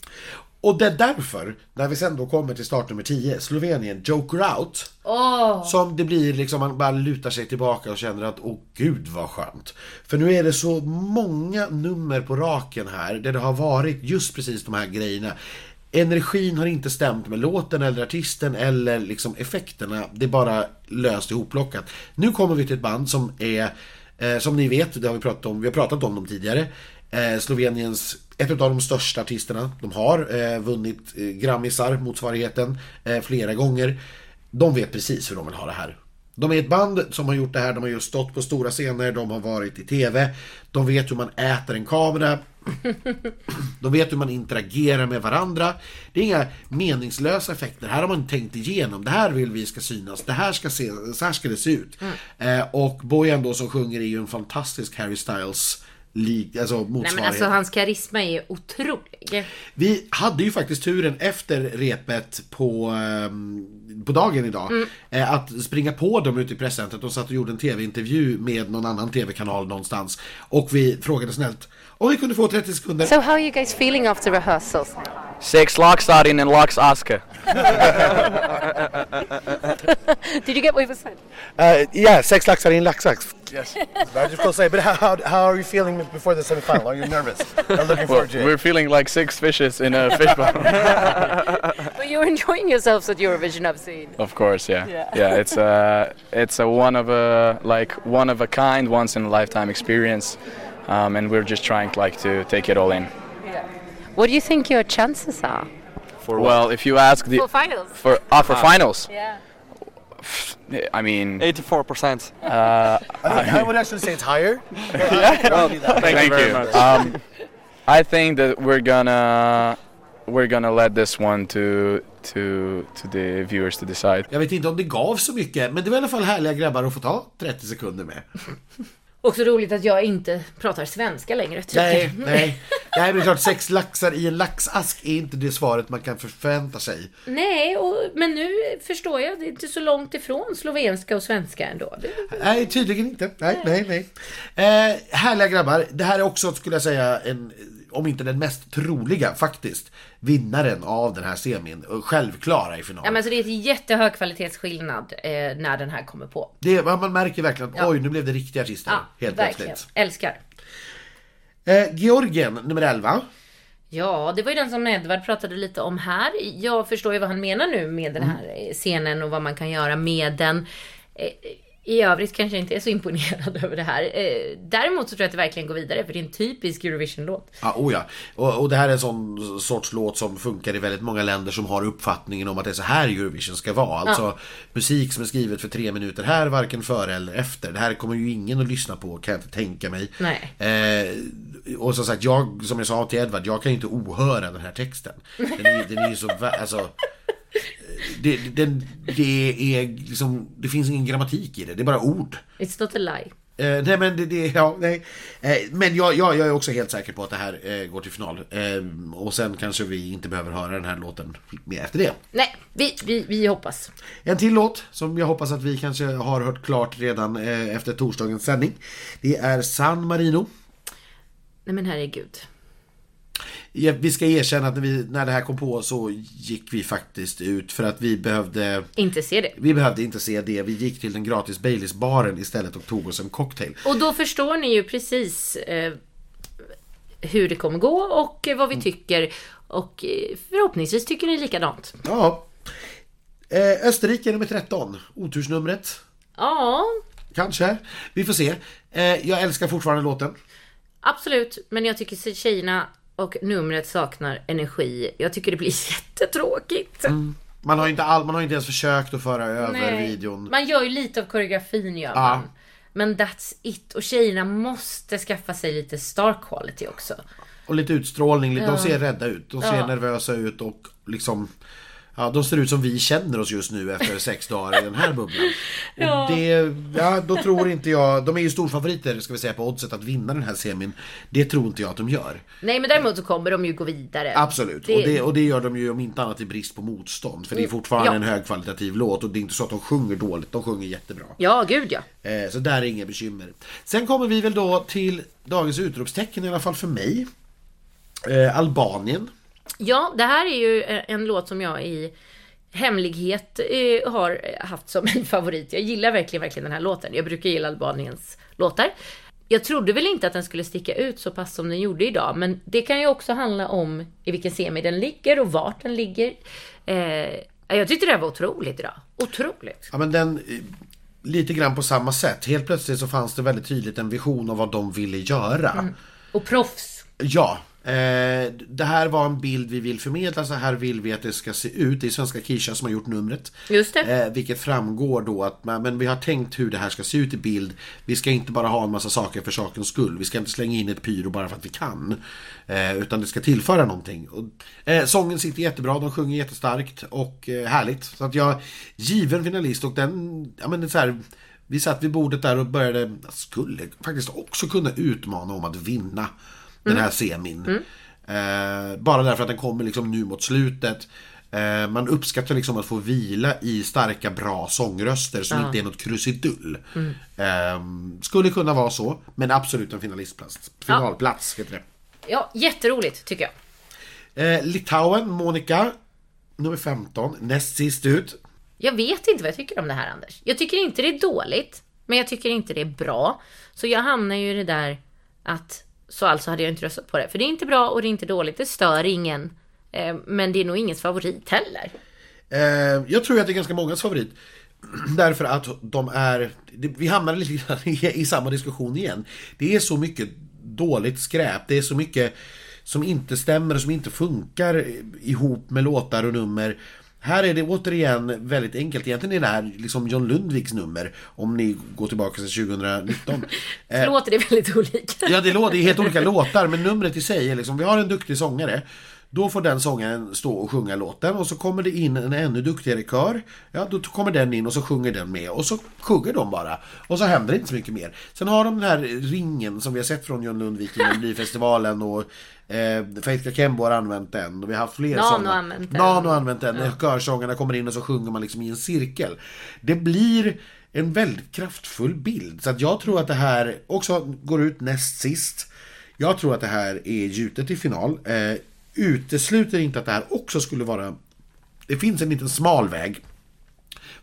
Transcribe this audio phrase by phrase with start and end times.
[0.60, 4.92] Och det är därför, när vi sen då kommer till startnummer 10, Slovenien, Joker Out.
[5.02, 9.08] Åh, Som det blir liksom, man bara lutar sig tillbaka och känner att åh gud
[9.08, 9.74] vad skönt.
[10.06, 14.34] För nu är det så många nummer på raken här där det har varit just
[14.34, 15.32] precis de här grejerna.
[15.92, 20.04] Energin har inte stämt med låten eller artisten eller liksom effekterna.
[20.12, 21.84] Det är bara löst ihopplockat.
[22.14, 23.68] Nu kommer vi till ett band som är,
[24.18, 26.66] eh, som ni vet, det har vi pratat om, vi har pratat om dem tidigare.
[27.10, 29.72] Eh, Sloveniens, ett av de största artisterna.
[29.80, 34.00] De har eh, vunnit eh, Grammisar, motsvarigheten, eh, flera gånger.
[34.50, 35.96] De vet precis hur de vill ha det här.
[36.34, 38.70] De är ett band som har gjort det här, de har just stått på stora
[38.70, 40.30] scener, de har varit i TV.
[40.70, 42.38] De vet hur man äter en kamera.
[43.80, 45.74] De vet hur man interagerar med varandra.
[46.12, 47.88] Det är inga meningslösa effekter.
[47.88, 49.04] Här har man tänkt igenom.
[49.04, 50.22] Det här vill vi ska synas.
[50.22, 51.98] Det här ska se, så här ska det se ut.
[52.38, 56.84] Eh, och Bojan då som sjunger är ju en fantastisk Harry Styles lik, alltså Nej
[56.84, 57.14] motsvarighet.
[57.14, 59.44] men alltså hans karisma är otrolig.
[59.74, 63.66] Vi hade ju faktiskt turen efter repet på, ehm,
[64.06, 64.88] på dagen idag Mm.
[65.10, 67.00] eh, att springa på dem ute i presscentret.
[67.00, 70.18] De satt och gjorde en tv-intervju med någon annan tv-kanal någonstans.
[70.38, 71.68] Och vi frågade snällt
[72.02, 73.06] om vi kunde få 30 sekunder.
[73.06, 74.88] So how are you guys feeling after rehearsals?
[75.40, 77.20] Six Sex Laksarin and Laks Oscar.
[80.46, 81.16] Did you get what he was saying?
[81.58, 83.32] Uh, yeah, sex laxar in laxax.
[83.52, 83.74] Yes,
[84.14, 84.68] very difficult to say.
[84.68, 86.88] But how, how, how are you feeling before the semi-final?
[86.88, 87.40] Are you nervous?
[87.68, 88.44] I'm looking Well, forward to it.
[88.44, 90.52] we're feeling like six fishes in a fishbowl.
[91.96, 94.08] But you're enjoying yourselves at Eurovision, I've seen.
[94.18, 94.86] of course, yeah.
[94.86, 95.08] Yeah.
[95.16, 99.24] Yeah, it's a it's a one of a like one of a kind, once in
[99.24, 100.36] a lifetime experience,
[100.88, 103.02] um, and we're just trying like to take it all in.
[103.44, 103.64] Yeah.
[104.14, 105.66] What do you think your chances are?
[106.18, 107.88] For well, if you ask the For finals?
[107.92, 109.38] for uh, for finals, Yeah.
[110.94, 112.32] I mean, 84%.
[112.42, 114.62] uh, I, I would actually say it's higher.
[114.72, 115.36] Yeah.
[116.00, 116.78] thank, you.
[116.80, 117.20] Um,
[117.88, 119.76] I think that we're gonna
[120.26, 124.24] we're gonna let this one to to to the viewers to decide.
[124.30, 126.52] Jag vet inte om det gav så mycket, men det var i alla fall härliga
[126.52, 128.22] grabbar att få ta 30 sekunder med.
[129.24, 131.62] Också roligt att jag inte pratar svenska längre.
[131.74, 132.60] Nej, nej.
[132.96, 136.00] Nej, men det är klart, sex laxar i en laxask är inte det svaret man
[136.00, 137.10] kan förvänta sig.
[137.24, 138.48] Nej, och, men nu
[138.86, 139.38] förstår jag.
[139.38, 141.96] Det är inte så långt ifrån slovenska och svenska ändå.
[142.44, 143.30] Nej, tydligen inte.
[143.38, 144.08] Nej, nej, nej.
[144.54, 145.86] Eh, härliga grabbar.
[145.90, 147.52] Det här är också, skulle jag säga, en,
[147.92, 151.84] om inte den mest troliga faktiskt, vinnaren av den här semin.
[151.88, 153.02] Och Självklara i final.
[153.04, 156.50] ja, men alltså det är ett jättehög kvalitetsskillnad eh, när den här kommer på.
[156.60, 157.88] det, man märker verkligen att Ja.
[157.88, 158.90] oj, nu blev det riktiga artister.
[158.92, 159.68] Ja, helt verkligen.
[159.68, 159.90] plötsligt.
[159.94, 160.40] Älskar.
[161.64, 163.20] Eh, Georgien, nummer 11.
[163.88, 166.30] Ja, det var ju den som Edvard pratade lite om här.
[166.54, 169.54] Jag förstår ju vad han menar nu med den här eh, scenen och vad man
[169.54, 170.66] kan göra med den.
[171.84, 174.02] I övrigt kanske jag inte är så imponerad över det här.
[174.02, 176.84] Eh, Däremot så tror jag att det verkligen går vidare för det är en typisk
[176.84, 177.50] Eurovision-låt.
[177.62, 178.06] Ja, oh ja.
[178.34, 181.52] Och, och det här är en sån sorts låt som funkar i väldigt många länder
[181.52, 184.00] som har uppfattningen om att det är så här Eurovision ska vara.
[184.00, 184.38] Alltså
[184.72, 187.72] musik som är skrivet för tre minuter här, varken före eller efter.
[187.72, 190.10] Det här kommer ju ingen att lyssna på, kan jag inte tänka mig.
[190.18, 190.54] Nej.
[190.58, 194.50] Eh, och som sagt, jag, som jag sa till Edvard, jag kan ju inte ohöra
[194.50, 195.12] den här texten.
[195.36, 196.28] Den är, den är ju så,
[196.60, 196.88] alltså...
[198.22, 198.86] Det, den,
[199.16, 202.36] det är liksom, det finns ingen grammatik i det, det är bara ord.
[202.58, 203.32] It's not a lie.
[203.56, 205.04] Eh, nej men det, det ja, nej.
[205.40, 208.00] Eh, men jag, jag, jag är också helt säker på att det här eh, går
[208.00, 208.40] till final.
[208.50, 212.12] Eh, och sen kanske vi inte behöver höra den här låten mer efter det.
[212.32, 213.90] Nej, vi, vi, vi hoppas.
[214.22, 217.92] En till låt som jag hoppas att vi kanske har hört klart redan eh, efter
[217.92, 218.72] torsdagens sändning.
[219.20, 220.46] Det är San Marino.
[221.64, 222.38] Nej men herregud.
[223.74, 227.40] Vi ska erkänna att när, vi, när det här kom på så gick vi faktiskt
[227.40, 229.52] ut för att vi behövde Inte se det.
[229.56, 230.62] vi behövde inte se det.
[230.62, 233.76] Vi gick till den gratis Baileys-baren istället och tog oss en cocktail.
[233.86, 235.92] Och då förstår ni ju precis eh,
[237.20, 239.32] hur det kommer gå och eh, vad vi tycker.
[239.66, 241.94] Och eh, förhoppningsvis tycker ni likadant.
[242.04, 242.46] Ja.
[243.48, 244.96] Eh, Österrike nummer 13.
[245.14, 246.00] Otursnumret.
[246.36, 246.84] Ja,
[247.34, 247.76] Kanske.
[248.14, 248.54] Vi får se.
[248.90, 250.34] Eh, jag älskar fortfarande låten.
[251.00, 251.58] absolut.
[251.68, 255.10] Men jag tycker tjejerna och numret saknar energi.
[255.18, 257.04] Jag tycker det blir jättetråkigt.
[257.60, 260.48] Man har inte, all, man har inte ens försökt att föra över videon.
[260.50, 262.20] Man gör ju lite av koreografin gör Ja.
[262.20, 262.50] man.
[262.92, 263.94] Men that's it.
[263.94, 267.14] Och tjejerna måste skaffa sig lite star quality också.
[267.66, 269.50] Och lite utstrålning, de ser rädda ut.
[269.50, 269.86] De ser Ja.
[269.86, 271.48] nervösa ut och liksom
[272.16, 274.94] Ja, de ser ut som vi känner oss just nu efter sex dagar i den
[274.94, 275.46] här bubblan.
[275.96, 276.28] Och Ja.
[276.34, 279.92] det, ja, då tror inte jag, de är ju storfavoriter ska vi säga på oddset
[279.92, 280.92] att vinna den här semin.
[281.30, 282.40] Det tror inte jag att de gör.
[282.60, 284.32] Nej men däremot så kommer de ju gå vidare.
[284.36, 286.82] Absolut, Det- Och, det, och det gör de ju om inte annat i brist på
[286.82, 287.46] motstånd.
[287.46, 288.14] För det är fortfarande Ja.
[288.14, 291.24] en högkvalitativ låt och det är inte så att de sjunger dåligt, de sjunger jättebra.
[291.36, 292.30] Ja, gud ja.
[292.30, 293.52] Eh, Så där är inga bekymmer.
[293.84, 297.26] Sen kommer vi väl då till dagens utropstecken i alla fall för mig.
[298.30, 299.28] Eh, Albanien.
[299.78, 302.12] Ja, det här är ju eh, en låt som jag i
[302.72, 305.72] hemlighet eh, har haft som en favorit.
[305.72, 307.14] Jag gillar verkligen, verkligen den här låten.
[307.14, 308.94] Jag brukar gilla Albaniens låtar.
[309.48, 312.36] Jag trodde väl inte att den skulle sticka ut så pass som den gjorde idag,
[312.36, 315.94] men det kan ju också handla om i vilken semi den ligger och vart den
[315.94, 316.34] ligger.
[316.86, 316.96] Eh,
[317.68, 318.94] jag tyckte det här var otroligt idag.
[319.16, 319.88] Otroligt.
[319.92, 320.58] Ja men den, eh,
[321.22, 322.46] lite grann på samma sätt.
[322.46, 325.88] Helt plötsligt så fanns det väldigt tydligt en vision av vad de ville göra.
[326.32, 327.04] Och proffs.
[327.18, 331.22] Ja, eh, det här var en bild vi vill förmedla, så här vill vi att
[331.22, 332.00] det ska se ut.
[332.00, 333.52] Det är svenska Kisha som har gjort numret.
[333.70, 334.00] Just det.
[334.00, 337.34] Eh, vilket framgår då att men, vi har tänkt hur det här ska se ut
[337.34, 337.72] i bild.
[338.04, 340.18] Vi ska inte bara ha en massa saker för sakens skull.
[340.18, 342.14] Vi ska inte slänga in ett pyro bara för att vi kan.
[342.66, 344.28] Eh, utan det ska tillföra någonting.
[344.28, 344.44] Och,
[344.90, 348.04] eh, sången sitter jättebra, de sjunger jättestarkt och eh, härligt.
[348.04, 348.62] Så att jag,
[348.96, 351.18] given finalist och den, ja men det är så här,
[351.66, 356.28] vi satt vid bordet där och började, skulle faktiskt också kunna utmana om att vinna
[356.82, 357.78] den här semin.
[358.26, 361.08] Eh, bara därför att den kommer liksom nu mot slutet.
[361.50, 365.96] Eh, man uppskattar liksom att få vila i starka, bra sångröster som inte är något
[365.96, 366.78] krusidull.
[367.36, 367.82] Eh,
[368.22, 370.70] skulle kunna vara så, men absolut en finalistplats.
[370.80, 371.82] Finalplats heter det.
[372.26, 373.52] Ja, jätteroligt tycker jag.
[374.34, 375.92] Eh, Litauen, Monica,
[376.56, 378.42] nummer 15, näst sist ut.
[378.78, 380.40] Jag vet inte vad jag tycker om det här Anders.
[380.44, 383.42] Jag tycker inte det är dåligt, men jag tycker inte det är bra.
[383.74, 384.98] Så jag hamnar ju i det där
[385.42, 387.28] att så alltså hade jag inte röstat på det.
[387.28, 389.50] För det är inte bra och det är inte dåligt, det stör ingen.
[389.92, 391.90] Eh, men det är nog ingens favorit heller.
[392.48, 394.30] Eh, jag tror att det är ganska mångas favorit.
[395.16, 399.24] Därför att de är, vi hamnar lite grann i, samma diskussion igen.
[399.58, 400.28] Det är så mycket
[400.62, 402.34] dåligt skräp, det är så mycket
[402.84, 404.86] som inte stämmer och som inte funkar
[405.20, 406.78] ihop med låtar och nummer.
[407.24, 409.06] Här är det återigen väldigt enkelt.
[409.06, 411.12] Egentligen är det här liksom John Lundviks nummer.
[411.16, 413.44] Om ni går tillbaka till 2019.
[413.88, 415.26] Så låter det väldigt olika.
[415.28, 417.84] Ja, det låter det är helt olika låtar, men numret i sig är liksom, vi
[417.84, 418.82] har en duktig sångare.
[419.34, 422.62] Då får den sångaren stå och sjunga låten och så kommer det in en ännu
[422.62, 423.42] duktigare kör.
[423.70, 426.78] Ja, då kommer den in och så sjunger den med och så sjunger de bara.
[427.08, 428.16] Och så händer det inte så mycket mer.
[428.32, 432.02] Sen har de den här ringen som vi har sett från John Lundvik i Melodifestivalen
[432.02, 432.24] och
[432.74, 436.00] eh, Faith Kakembo har använt den och vi har haft fler Nano har använt den.
[436.00, 436.76] Nano har använt den.
[436.76, 439.38] När körsångarna kommer in och så sjunger man liksom i en cirkel.
[439.80, 440.56] Det blir
[440.92, 442.62] en väldigt kraftfull bild.
[442.62, 445.72] Så att jag tror att det här också går ut näst sist.
[446.16, 448.18] Jag tror att det här är gjutet i final.
[448.24, 448.56] Eh,
[448.94, 451.14] utesluter inte att det här också skulle vara...
[451.86, 453.20] Det finns en liten smal väg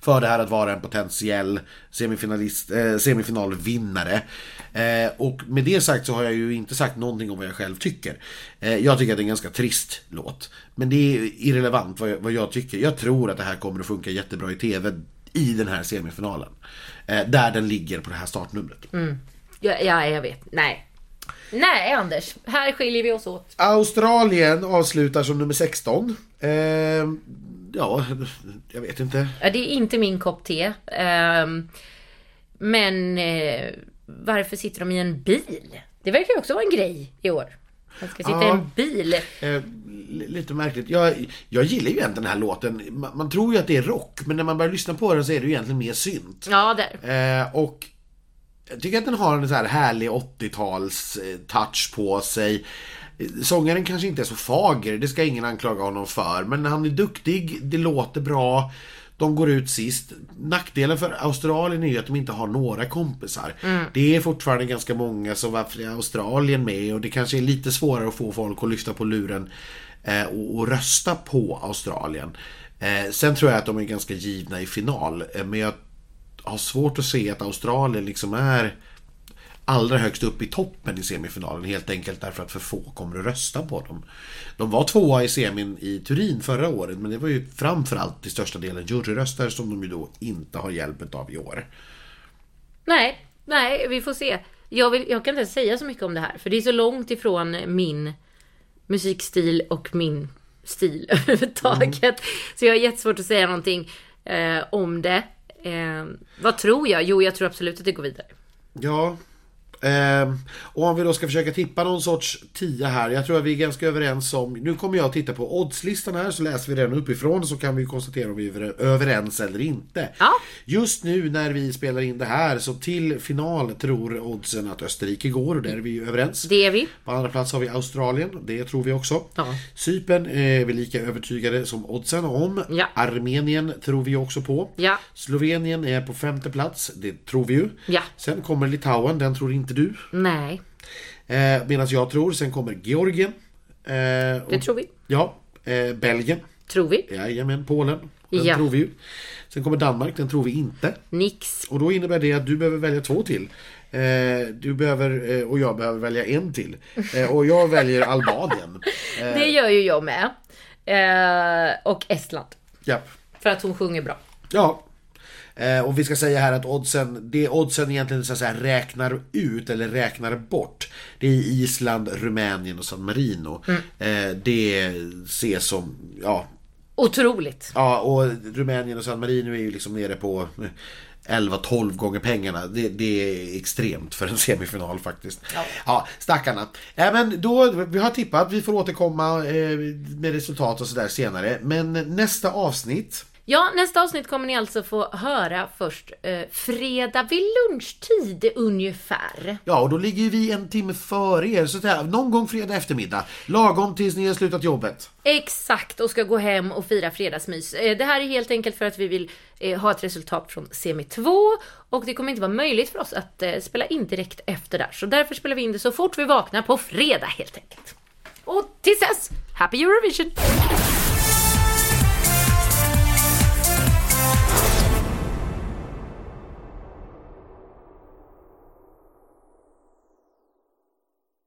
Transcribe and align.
för 0.01 0.21
det 0.21 0.27
här 0.27 0.39
att 0.39 0.49
vara 0.49 0.73
en 0.73 0.81
potentiell 0.81 1.59
semifinalist, 1.91 2.71
eh, 2.71 2.97
semifinalvinnare. 2.97 4.21
Eh, 4.73 5.11
och 5.17 5.41
med 5.47 5.63
det 5.63 5.81
sagt 5.81 6.05
så 6.05 6.13
har 6.13 6.23
jag 6.23 6.33
ju 6.33 6.53
inte 6.53 6.75
sagt 6.75 6.97
någonting 6.97 7.31
om 7.31 7.37
vad 7.37 7.47
jag 7.47 7.53
själv 7.53 7.75
tycker. 7.75 8.17
Eh, 8.59 8.77
jag 8.77 8.97
tycker 8.97 9.13
att 9.13 9.17
det 9.17 9.21
är 9.21 9.23
en 9.23 9.27
ganska 9.27 9.49
trist 9.49 10.01
låt. 10.09 10.51
Men 10.75 10.89
det 10.89 10.95
är 10.95 11.31
irrelevant 11.37 11.99
vad 11.99 12.09
jag, 12.09 12.17
vad 12.17 12.31
jag 12.31 12.51
tycker. 12.51 12.77
Jag 12.77 12.97
tror 12.97 13.31
att 13.31 13.37
det 13.37 13.43
här 13.43 13.55
kommer 13.55 13.79
att 13.79 13.85
funka 13.85 14.09
jättebra 14.09 14.51
i 14.51 14.55
TV 14.55 14.91
i 15.33 15.53
den 15.53 15.67
här 15.67 15.83
semifinalen. 15.83 16.49
Eh, 17.07 17.27
där 17.27 17.51
den 17.51 17.67
ligger 17.67 17.99
på 17.99 18.09
det 18.09 18.15
här 18.15 18.25
startnumret. 18.25 18.93
Mm. 18.93 19.17
Ja, 19.59 19.77
ja, 19.83 20.05
jag 20.05 20.21
vet. 20.21 20.51
Nej. 20.51 20.88
Nej, 21.51 21.93
Anders. 21.93 22.35
Här 22.45 22.71
skiljer 22.71 23.03
vi 23.03 23.11
oss 23.11 23.27
åt. 23.27 23.53
Australien 23.55 24.63
avslutar 24.63 25.23
som 25.23 25.37
nummer 25.37 25.53
16. 25.53 26.15
Eh, 26.39 26.49
ja, 27.73 28.05
jag 28.71 28.81
vet 28.81 28.99
inte. 28.99 29.27
Ja, 29.41 29.49
Det 29.49 29.59
är 29.59 29.65
inte 29.67 29.97
min 29.97 30.19
kopp 30.19 30.43
te. 30.43 30.73
Ehm, 30.85 31.69
men 32.59 33.17
eh, 33.17 33.69
varför 34.05 34.55
sitter 34.55 34.79
de 34.79 34.91
i 34.91 34.99
en 34.99 35.21
bil? 35.21 35.41
Det 36.03 36.11
verkar 36.11 36.33
ju 36.33 36.39
också 36.39 36.53
vara 36.53 36.63
en 36.63 36.77
grej 36.77 37.13
i 37.21 37.29
år. 37.29 37.45
Man 38.01 38.09
ska 38.09 38.23
sitta 38.23 38.43
i 38.43 38.47
Ja. 38.47 38.51
en 38.53 38.71
bil. 38.75 39.13
Eh, 39.13 39.49
li- 40.09 40.27
lite 40.27 40.53
märkligt. 40.53 40.89
Jag, 40.89 41.25
jag 41.49 41.63
gillar 41.63 41.89
ju 41.89 41.97
egentligen 41.97 42.13
den 42.23 42.25
här 42.31 42.35
låten. 42.39 42.81
Man, 42.89 43.17
man 43.17 43.29
tror 43.29 43.53
ju 43.53 43.59
att 43.59 43.67
det 43.67 43.77
är 43.77 43.81
rock, 43.81 44.19
men 44.25 44.37
när 44.37 44.43
man 44.43 44.57
börjar 44.57 44.71
lyssna 44.71 44.93
på 44.93 45.13
den 45.13 45.25
så 45.25 45.31
är 45.31 45.39
det 45.39 45.45
ju 45.45 45.51
egentligen 45.51 45.77
mer 45.77 45.93
synt. 45.93 46.47
Ja, 46.49 46.73
där. 47.01 47.39
Eh, 47.41 47.55
och 47.55 47.85
jag 48.69 48.81
tycker 48.81 48.97
att 48.97 49.05
den 49.05 49.13
har 49.13 49.37
en 49.37 49.47
så 49.47 49.53
här 49.53 49.65
härlig 49.65 50.09
80-tals 50.09 51.17
eh, 51.17 51.37
touch 51.47 51.91
på 51.95 52.21
sig. 52.21 52.65
Sångaren 53.43 53.85
kanske 53.85 54.07
inte 54.07 54.21
är 54.21 54.25
så 54.25 54.35
fager, 54.35 54.97
det 54.97 55.07
ska 55.07 55.23
ingen 55.23 55.45
anklaga 55.45 55.83
honom 55.83 56.07
för. 56.07 56.43
Men 56.43 56.65
han 56.65 56.85
är 56.85 56.89
duktig, 56.89 57.59
det 57.63 57.77
låter 57.77 58.21
bra. 58.21 58.71
De 59.17 59.35
går 59.35 59.49
ut 59.49 59.69
sist. 59.69 60.11
Nackdelen 60.39 60.97
för 60.97 61.15
Australien 61.19 61.83
är 61.83 61.87
ju 61.87 61.97
att 61.97 62.07
de 62.07 62.15
inte 62.15 62.31
har 62.31 62.47
några 62.47 62.85
kompisar. 62.85 63.53
Det 63.93 64.15
är 64.15 64.21
fortfarande 64.21 64.65
ganska 64.65 64.95
många 64.95 65.35
som 65.35 65.51
varför 65.51 65.81
är 65.81 65.89
Australien 65.89 66.65
med 66.65 66.93
och 66.93 67.01
det 67.01 67.09
kanske 67.09 67.37
är 67.37 67.41
lite 67.41 67.71
svårare 67.71 68.07
att 68.07 68.13
få 68.13 68.31
folk 68.31 68.63
att 68.63 68.69
lyfta 68.69 68.93
på 68.93 69.03
luren 69.03 69.49
eh, 70.03 70.23
och, 70.23 70.57
och 70.57 70.67
rösta 70.67 71.15
på 71.15 71.59
Australien. 71.63 72.37
Eh, 72.79 73.11
sen 73.11 73.35
tror 73.35 73.51
jag 73.51 73.57
att 73.57 73.65
de 73.65 73.77
är 73.77 73.83
ganska 73.83 74.13
givna 74.13 74.61
i 74.61 74.65
final. 74.65 75.23
Men 75.45 75.59
jag 75.59 75.73
har 76.43 76.57
svårt 76.57 76.99
att 76.99 77.05
se 77.05 77.29
att 77.29 77.41
Australien 77.41 78.05
liksom 78.05 78.33
är 78.33 78.75
allra 79.65 79.97
högst 79.97 80.23
upp 80.23 80.41
i 80.41 80.47
toppen 80.47 80.97
i 80.97 81.03
semifinalen 81.03 81.63
helt 81.63 81.89
enkelt 81.89 82.21
därför 82.21 82.43
att 82.43 82.51
för 82.51 82.59
få 82.59 82.81
kommer 82.81 83.19
att 83.19 83.25
rösta 83.25 83.61
på 83.61 83.81
dem. 83.81 84.05
De 84.57 84.71
var 84.71 84.83
tvåa 84.83 85.23
i 85.23 85.27
semin 85.27 85.77
i 85.81 85.99
Turin 85.99 86.41
förra 86.41 86.69
året 86.69 86.97
men 86.97 87.11
det 87.11 87.17
var 87.17 87.27
ju 87.27 87.47
framförallt 87.55 88.21
till 88.21 88.31
största 88.31 88.59
delen 88.59 88.85
juryröster 88.85 89.49
som 89.49 89.69
de 89.69 89.83
ju 89.83 89.89
då 89.89 90.09
inte 90.19 90.57
har 90.57 90.71
hjälp 90.71 91.15
av 91.15 91.31
i 91.31 91.37
år. 91.37 91.67
Nej, 92.85 93.25
nej, 93.45 93.87
vi 93.89 94.01
får 94.01 94.13
se. 94.13 94.39
Jag, 94.69 94.89
vill, 94.89 95.05
jag 95.09 95.25
kan 95.25 95.39
inte 95.39 95.51
säga 95.51 95.77
så 95.77 95.85
mycket 95.85 96.03
om 96.03 96.13
det 96.13 96.19
här, 96.19 96.37
för 96.37 96.49
det 96.49 96.57
är 96.57 96.61
så 96.61 96.71
långt 96.71 97.11
ifrån 97.11 97.57
min 97.75 98.13
musikstil 98.87 99.63
och 99.69 99.95
min 99.95 100.27
stil 100.63 101.05
överhuvudtaget. 101.09 102.21
Så 102.55 102.65
jag 102.65 102.71
har 102.71 102.79
jättesvårt 102.79 103.19
att 103.19 103.25
säga 103.25 103.47
någonting 103.47 103.89
eh, 104.25 104.63
om 104.71 105.01
det. 105.01 105.23
Eh, 105.63 106.05
vad 106.41 106.57
tror 106.57 106.87
jag? 106.87 107.03
Jo, 107.03 107.21
jag 107.21 107.35
tror 107.35 107.47
absolut 107.47 107.79
att 107.79 107.85
det 107.85 107.91
går 107.91 108.03
vidare. 108.03 108.27
Ja. 108.73 109.17
Ehm, 109.81 110.37
och 110.49 110.83
om 110.83 110.95
vi 110.95 111.03
då 111.03 111.13
ska 111.13 111.27
försöka 111.27 111.51
tippa 111.51 111.83
någon 111.83 112.01
sorts 112.01 112.43
tia 112.53 112.87
här. 112.87 113.09
Jag 113.09 113.25
tror 113.25 113.37
att 113.37 113.43
vi 113.43 113.51
är 113.51 113.57
ganska 113.57 113.87
överens 113.87 114.33
om... 114.33 114.53
Nu 114.53 114.75
kommer 114.75 114.97
jag 114.97 115.05
att 115.05 115.13
titta 115.13 115.33
på 115.33 115.61
oddslistan 115.61 116.15
här 116.15 116.31
så 116.31 116.43
läser 116.43 116.69
vi 116.69 116.81
den 116.81 116.93
uppifrån 116.93 117.47
så 117.47 117.57
kan 117.57 117.75
vi 117.75 117.85
konstatera 117.85 118.29
om 118.29 118.35
vi 118.35 118.47
är 118.47 118.81
överens 118.81 119.39
eller 119.39 119.59
inte. 119.61 120.09
Ja. 120.17 120.31
Just 120.65 121.03
nu 121.03 121.29
när 121.29 121.53
vi 121.53 121.73
spelar 121.73 122.01
in 122.01 122.17
det 122.17 122.25
här 122.25 122.59
så 122.59 122.73
till 122.73 123.19
final 123.19 123.75
tror 123.75 124.19
oddsen 124.19 124.71
att 124.71 124.81
Österrike 124.81 125.29
går 125.29 125.55
och 125.55 125.61
där 125.61 125.73
är 125.73 125.77
vi 125.77 125.89
ju 125.89 126.07
överens. 126.07 126.43
Det 126.43 126.65
är 126.65 126.71
vi. 126.71 126.87
På 127.05 127.11
andra 127.11 127.29
plats 127.29 127.53
har 127.53 127.59
vi 127.59 127.69
Australien, 127.69 128.29
det 128.45 128.63
tror 128.63 128.83
vi 128.83 128.91
också. 128.91 129.23
Ja. 129.35 129.45
Cypern 129.75 130.25
är 130.25 130.65
vi 130.65 130.73
lika 130.73 131.01
övertygade 131.01 131.65
som 131.65 131.85
oddsen 131.85 132.25
om. 132.25 132.63
Ja. 132.69 132.89
Armenien 132.93 133.73
tror 133.85 134.03
vi 134.03 134.15
också 134.15 134.41
på. 134.41 134.69
Ja. 134.75 134.99
Slovenien 135.13 135.85
är 135.85 136.01
på 136.01 136.13
femte 136.13 136.49
plats, 136.49 136.91
det 136.95 137.25
tror 137.25 137.45
vi 137.45 137.53
ju. 137.53 137.69
Ja. 137.85 138.01
Sen 138.17 138.41
kommer 138.41 138.67
Litauen, 138.67 139.17
den 139.17 139.35
tror 139.35 139.53
inte 139.53 139.68
du. 139.73 139.93
Nej, 140.11 140.61
Eh, 141.27 141.61
Medan 141.67 141.87
jag 141.89 142.09
tror, 142.09 142.31
sen 142.31 142.51
kommer 142.51 142.73
Georgien. 142.83 143.33
Eh, 143.83 143.93
det 144.49 144.59
tror 144.63 144.75
vi. 144.75 144.89
Ja, 145.07 145.35
eh, 145.63 145.93
Belgien. 145.95 146.39
Tror 146.67 146.87
vi. 146.89 147.05
Jajamän, 147.11 147.65
Polen. 147.65 147.99
Den 148.29 148.43
Ja. 148.45 148.55
tror 148.55 148.69
vi 148.69 148.77
ju. 148.77 148.89
Sen 149.49 149.63
kommer 149.63 149.77
Danmark, 149.77 150.17
den 150.17 150.29
tror 150.29 150.43
vi 150.43 150.51
inte. 150.51 150.93
Nix. 151.09 151.63
Och 151.69 151.79
då 151.79 151.91
innebär 151.91 152.19
det 152.19 152.33
att 152.33 152.45
du 152.45 152.57
behöver 152.57 152.77
välja 152.77 153.01
två 153.01 153.23
till. 153.23 153.49
Eh, 153.91 153.99
du 154.59 154.73
behöver, 154.73 155.31
eh, 155.39 155.47
och 155.47 155.59
jag 155.59 155.77
behöver 155.77 155.99
välja 155.99 156.25
en 156.25 156.53
till. 156.53 156.77
Eh, 157.15 157.31
och 157.35 157.45
jag 157.45 157.67
väljer 157.67 158.01
Albanien. 158.01 158.81
Det 159.19 159.45
gör 159.45 159.69
ju 159.69 159.81
jag 159.81 160.03
med. 160.03 160.29
Eh, 160.85 161.75
och 161.91 162.05
Estland. 162.07 162.47
Ja. 162.83 163.01
För 163.39 163.49
att 163.49 163.61
hon 163.61 163.75
sjunger 163.75 164.01
bra. 164.01 164.17
Ja. 164.51 164.83
Eh, 165.59 165.81
och 165.81 165.99
vi 165.99 166.03
ska 166.03 166.15
säga 166.15 166.39
här 166.39 166.53
att 166.53 166.65
oddsen, 166.65 167.29
det 167.31 167.49
oddsen 167.49 167.91
egentligen 167.91 168.25
så 168.25 168.33
att 168.33 168.39
säga, 168.39 168.53
räknar 168.61 169.21
ut 169.31 169.69
eller 169.69 169.87
räknar 169.87 170.35
bort. 170.35 170.89
Det 171.19 171.27
är 171.27 171.31
Island, 171.31 172.09
Rumänien 172.13 172.79
och 172.79 172.85
San 172.85 173.03
Marino. 173.03 173.63
Eh, 173.99 174.29
det 174.43 174.93
ses 175.25 175.63
som, 175.65 175.95
ja, 176.21 176.47
Otroligt. 176.95 177.71
ja, 177.75 177.99
och 177.99 178.31
Rumänien 178.55 178.97
och 178.97 179.03
San 179.03 179.19
Marino 179.19 179.53
är 179.53 179.57
ju 179.59 179.71
liksom 179.71 179.93
nere 179.93 180.15
på 180.15 180.47
11-12 181.25 181.95
gånger 181.95 182.19
pengarna. 182.19 182.67
Det, 182.67 182.89
det 182.89 183.05
är 183.05 183.57
extremt 183.57 184.15
för 184.15 184.27
en 184.27 184.37
semifinal 184.37 184.99
faktiskt. 184.99 185.41
Ja, 185.85 186.07
stackarna. 186.19 186.67
Äh, 186.95 187.13
men 187.13 187.41
då, 187.41 187.71
vi 187.71 187.99
har 187.99 188.09
tippat, 188.09 188.51
vi 188.51 188.61
får 188.61 188.73
återkomma 188.73 189.45
eh, 189.45 189.77
med 190.17 190.31
resultat 190.31 190.81
och 190.81 190.87
sådär 190.87 191.07
senare. 191.07 191.59
Men 191.61 191.93
nästa 191.93 192.51
avsnitt 192.51 193.25
Ja, 193.51 193.71
nästa 193.75 194.01
avsnitt 194.03 194.27
kommer 194.27 194.47
ni 194.47 194.55
alltså 194.55 194.83
få 194.83 195.09
höra 195.11 195.67
först 195.77 196.11
eh, 196.21 196.39
fredag 196.51 197.23
vid 197.29 197.43
lunchtid 197.69 198.51
ungefär. 198.55 199.57
Ja, 199.63 199.81
och 199.81 199.89
då 199.89 199.97
ligger 199.97 200.29
vi 200.29 200.51
en 200.51 200.69
timme 200.69 200.93
före 200.93 201.47
er. 201.47 201.65
Så 201.65 201.77
där, 201.77 202.03
någon 202.03 202.31
gång 202.31 202.47
fredag 202.47 202.75
eftermiddag. 202.75 203.25
Lagom 203.45 203.95
tills 203.95 204.15
ni 204.15 204.27
har 204.27 204.33
slutat 204.33 204.63
jobbet. 204.63 205.09
Exakt, 205.23 205.99
och 205.99 206.09
ska 206.09 206.23
gå 206.23 206.37
hem 206.37 206.71
och 206.71 206.85
fira 206.85 207.11
fredagsmys. 207.11 207.73
Eh, 207.73 207.97
Det 207.97 208.03
här 208.05 208.21
är 208.21 208.27
helt 208.27 208.51
enkelt 208.51 208.77
för 208.77 208.85
att 208.85 208.97
vi 208.99 209.07
vill 209.07 209.31
eh, 209.59 209.79
ha 209.79 209.91
ett 209.91 210.03
resultat 210.03 210.51
från 210.51 210.67
semi 210.71 211.03
2 211.03 211.31
och 211.89 212.05
det 212.05 212.13
kommer 212.13 212.29
inte 212.29 212.41
vara 212.41 212.53
möjligt 212.53 212.89
för 212.89 212.99
oss 212.99 213.13
att 213.13 213.41
eh, 213.41 213.59
spela 213.61 213.85
in 213.85 214.07
direkt 214.07 214.41
efter 214.45 214.77
där. 214.77 214.89
Så 214.91 215.05
därför 215.05 215.35
spelar 215.35 215.55
vi 215.55 215.61
in 215.61 215.71
det 215.71 215.79
så 215.79 215.91
fort 215.91 216.17
vi 216.17 216.25
vaknar 216.25 216.61
på 216.61 216.77
fredag 216.77 217.27
helt 217.27 217.57
enkelt. 217.57 217.95
Och 218.43 218.77
tills 218.81 218.99
dess, 218.99 219.29
Happy 219.57 219.83
Eurovision! 219.83 220.31